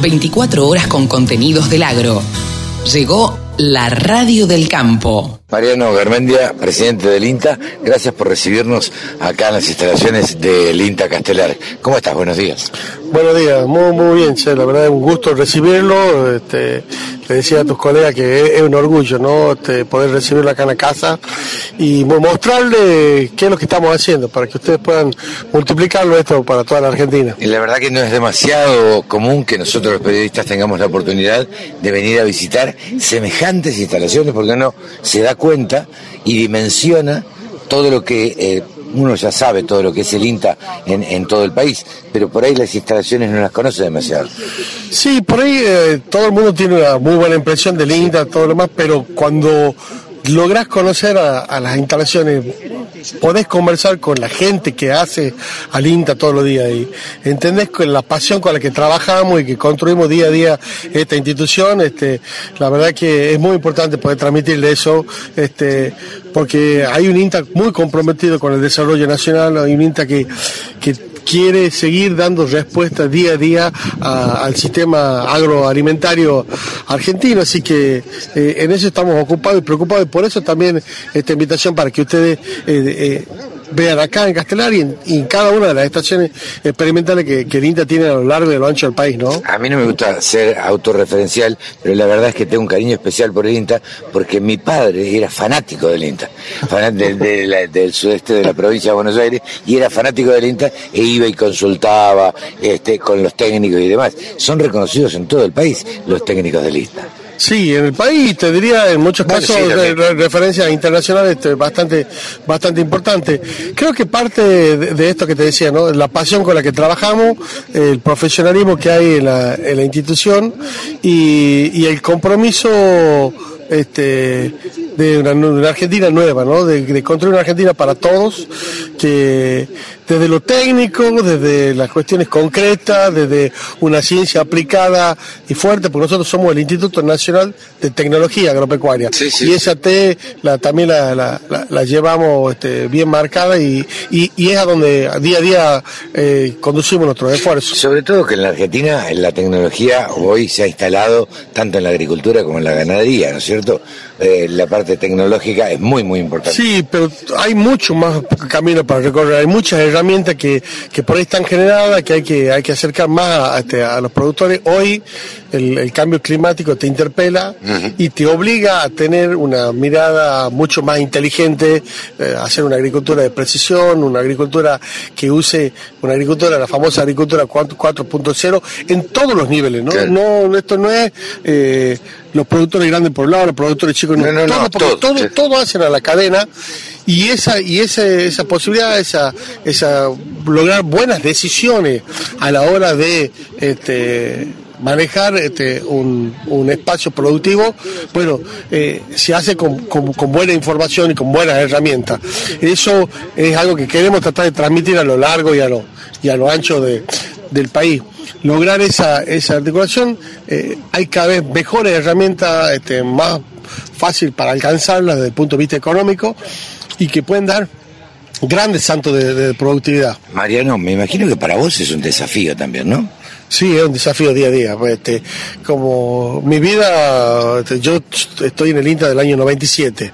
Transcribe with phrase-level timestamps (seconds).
[0.00, 2.22] 24 horas con contenidos del agro.
[2.92, 5.40] Llegó la radio del campo.
[5.50, 11.56] Mariano Garmendia, presidente del INTA, gracias por recibirnos acá en las instalaciones del INTA Castelar.
[11.80, 12.12] ¿Cómo estás?
[12.12, 12.70] Buenos días.
[13.10, 14.54] Buenos días, muy, muy bien, che.
[14.54, 16.36] la verdad es un gusto recibirlo.
[16.36, 16.84] Este,
[17.28, 19.52] le decía a tus colegas que es, un orgullo ¿no?
[19.52, 21.18] Este, poder recibirlo acá en la casa
[21.78, 25.14] y mostrarle qué es lo que estamos haciendo para que ustedes puedan
[25.52, 27.34] multiplicarlo esto para toda la Argentina.
[27.38, 31.46] Y la verdad que no es demasiado común que nosotros los periodistas tengamos la oportunidad
[31.80, 35.88] de venir a visitar semejantes instalaciones porque uno se da cuenta
[36.24, 37.24] y dimensiona
[37.68, 38.62] todo lo que eh,
[38.94, 40.56] uno ya sabe todo lo que es el INTA
[40.86, 44.28] en, todo el país, pero por ahí las instalaciones no las conoce demasiado.
[44.90, 48.44] Sí, por ahí eh, todo el mundo tiene una muy buena impresión del INTA, todo
[48.44, 49.74] lo demás, pero cuando
[50.24, 52.44] logras conocer a, las instalaciones,
[53.20, 55.34] podés conversar con la gente que hace
[55.72, 56.88] al INTA todos los días y
[57.24, 60.60] entendés con la pasión con la que trabajamos y que construimos día a día
[60.92, 62.20] esta institución, este,
[62.58, 65.04] la verdad que es muy importante poder transmitirle eso,
[65.36, 65.92] este,
[66.32, 70.26] porque hay un INTA muy comprometido con el desarrollo nacional, hay un INTA que,
[70.80, 76.46] que quiere seguir dando respuesta día a día al sistema agroalimentario
[76.86, 78.02] argentino, así que
[78.34, 80.04] eh, en eso estamos ocupados y preocupados.
[80.04, 83.24] Y por eso también esta invitación para que ustedes eh, eh,
[83.72, 86.30] vean acá en Castelar y en, cada una de las estaciones
[86.64, 89.16] experimentales que, que el INTA tiene a lo largo y a lo ancho del país,
[89.18, 89.42] ¿no?
[89.44, 92.94] A mí no me gusta ser autorreferencial, pero la verdad es que tengo un cariño
[92.94, 93.80] especial por el INTA
[94.12, 96.30] porque mi padre era fanático del INTA,
[97.70, 101.26] del sudeste de la provincia de Buenos Aires, y era fanático del INTA e iba
[101.26, 104.14] y consultaba este, con los técnicos y demás.
[104.36, 107.27] Son reconocidos en todo el país los técnicos del INTA.
[107.38, 112.04] Sí, en el país te diría en muchos casos de, referencias internacionales este, bastante
[112.44, 113.40] bastante importante.
[113.76, 115.92] Creo que parte de, esto que te decía, ¿no?
[115.92, 117.36] La pasión con la que trabajamos,
[117.72, 120.52] el profesionalismo que hay en la, en la institución
[121.00, 123.32] y, y el compromiso
[123.70, 124.52] este,
[124.98, 126.64] de una, Argentina nueva, ¿no?
[126.64, 128.48] De, construir una Argentina para todos,
[128.98, 129.68] que
[130.08, 135.16] desde lo técnico, desde las cuestiones concretas, desde una ciencia aplicada
[135.48, 139.10] y fuerte, porque nosotros somos el Instituto Nacional de Tecnología Agropecuaria.
[139.40, 144.64] Y esa T la, también la, la, llevamos este, bien marcada y, y, es a
[144.64, 147.78] donde día a día eh, conducimos nuestros esfuerzos.
[147.78, 151.90] Sobre todo que en la Argentina la tecnología hoy se ha instalado tanto en la
[151.90, 153.80] agricultura como en la ganadería, ¿no es cierto?
[154.18, 156.56] Eh, la parte tecnológica es muy, muy importante.
[156.56, 160.62] Sí, pero hay mucho más camino para recorrer, hay muchas herramientas que,
[160.92, 164.00] que por ahí están generadas, que hay que, hay que acercar más a, este, a
[164.00, 164.60] los productores.
[164.64, 165.02] Hoy
[165.52, 167.54] el, cambio climático te interpela
[167.96, 171.82] y te obliga a tener una mirada mucho más inteligente,
[172.18, 174.80] eh, hacer una agricultura de precisión, una agricultura
[175.14, 175.72] que use,
[176.02, 179.92] una agricultura, la famosa agricultura 4.0 en todos los niveles, ¿no?
[180.06, 181.12] no esto no es
[181.44, 181.98] eh,
[182.32, 185.82] los productores grandes por un lado, los productores chicos no, no, no todo, todo, hacen
[185.82, 186.46] a la cadena
[187.06, 189.34] y esa y esa, esa posibilidad, esa,
[189.64, 190.08] esa
[190.46, 192.02] lograr buenas decisiones
[192.40, 194.48] a la hora de este
[194.80, 197.74] manejar este, un, un, espacio productivo,
[198.12, 198.40] bueno,
[198.70, 202.20] eh, se hace con, con, buena información y con buenas herramientas.
[202.60, 205.84] Eso es algo que queremos tratar de transmitir a lo largo y a lo,
[206.22, 207.02] y a lo ancho de,
[207.50, 208.02] del país.
[208.42, 213.40] Lograr esa, esa articulación, eh, hay cada vez mejores herramientas, este, más
[213.96, 216.36] fácil para alcanzarlas desde el punto de vista económico
[216.98, 217.68] y que pueden dar
[218.42, 220.16] grandes santos de, de productividad.
[220.32, 223.08] Mariano, me imagino que para vos es un desafío también, ¿no?
[223.48, 224.76] Sí, es un desafío día a día.
[224.76, 225.22] Pues, este,
[225.64, 228.00] como mi vida, este, yo
[228.44, 230.12] estoy en el INTA del año 97.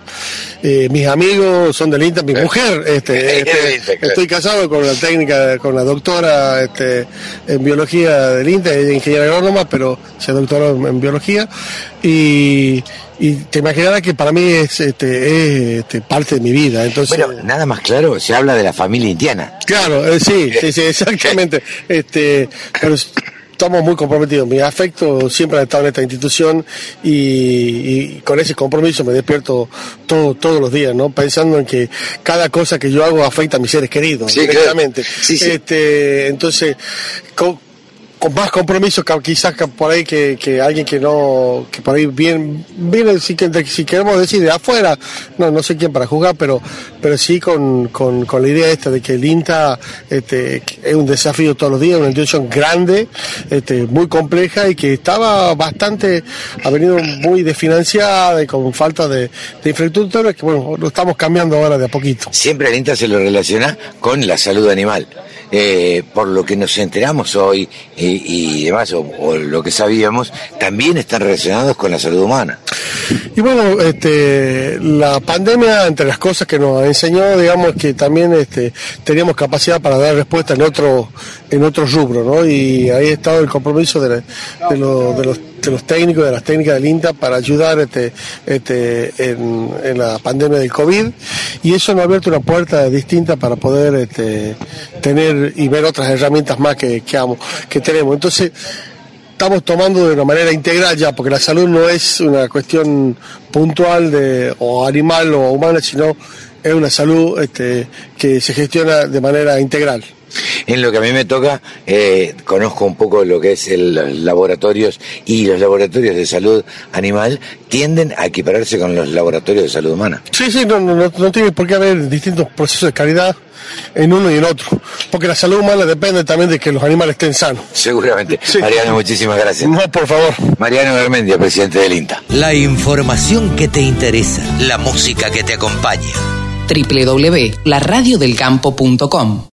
[0.67, 3.41] Eh, mis amigos son del INTA, mi mujer, este,
[3.77, 7.07] este estoy casado con la técnica, con la doctora este,
[7.47, 11.47] en biología del INTA, ella es ingeniera agrónoma, pero se doctoró en, biología.
[12.03, 12.83] Y,
[13.51, 16.83] te imaginarás que para mí es, este, es este, parte de mi vida.
[16.87, 19.59] Entonces, bueno, nada más claro, se habla de la familia indiana.
[19.67, 21.63] Claro, eh, sí, sí, sí, exactamente.
[21.89, 22.49] este,
[22.81, 22.95] pero
[23.54, 24.47] estamos muy comprometidos.
[24.48, 26.66] Mi afecto siempre ha estado en esta institución
[27.03, 29.68] y, con ese compromiso me despierto
[30.06, 31.10] todo, todos los días, ¿no?
[31.10, 31.89] Pensando en que
[32.22, 35.03] cada cosa que yo hago afecta a mis seres queridos, directamente.
[35.28, 36.77] Este, entonces,
[37.34, 37.59] con
[38.30, 43.18] más compromiso quizás por ahí que, que, alguien que no, que por ahí viene, viene
[43.21, 43.36] si,
[43.66, 44.98] si, queremos decir de afuera,
[45.38, 46.60] no, no sé quién para juzgar, pero,
[47.00, 49.78] pero sí con, con, con la idea esta de que el INTA
[50.10, 53.09] este, es un desafío todos los días, una institución grande,
[53.50, 56.22] este, muy compleja y que estaba bastante,
[56.62, 59.30] ha venido muy desfinanciada y con falta de,
[59.62, 62.28] de infraestructura, que bueno, lo estamos cambiando ahora de a poquito.
[62.30, 65.06] Siempre el INTA se lo relaciona con la salud animal.
[65.56, 70.97] Eh, por lo que nos enteramos hoy, eh, y, demás, o, lo que sabíamos, también
[70.97, 72.59] están relacionados con la salud humana.
[73.37, 78.72] Y bueno, este, la pandemia, entre las cosas que nos enseñó, digamos que también este,
[79.03, 81.11] teníamos capacidad para dar respuesta en otro,
[81.51, 82.47] en otro rubro, ¿no?
[82.47, 84.22] Y ahí ha estado el compromiso de,
[84.71, 88.13] de, los, de los técnicos, de las técnicas del INTA para ayudar este,
[88.47, 91.07] este, en, la pandemia del COVID
[91.63, 94.57] y eso nos ha abierto una puerta distinta para poder este,
[95.01, 97.19] tener y ver otras herramientas más que, que,
[97.69, 98.15] que tenemos.
[98.15, 98.53] Entonces,
[99.31, 103.17] estamos tomando de una manera integral ya, porque la salud no es una cuestión
[103.51, 106.17] puntual de o animal o humana, sino
[106.63, 107.87] es una salud este,
[108.17, 110.05] que se gestiona de manera integral.
[110.66, 113.95] En lo que a mí me toca, eh, conozco un poco lo que es el,
[113.95, 117.39] los laboratorios y los laboratorios de salud animal
[117.69, 120.22] tienden a equipararse con los laboratorios de salud humana.
[120.31, 123.36] Sí, sí, no, no, no tiene por qué haber distintos procesos de calidad
[123.95, 124.66] en uno y en otro,
[125.10, 127.63] porque la salud humana depende también de que los animales estén sanos.
[127.72, 128.39] Seguramente.
[128.60, 129.71] Mariano, muchísimas gracias.
[129.71, 130.34] No, por favor.
[130.59, 132.22] Mariano Garmendia, presidente del INTA.
[132.31, 136.13] La información que te interesa, la música que te acompaña.
[136.69, 139.42] www.laradiodelcampo.com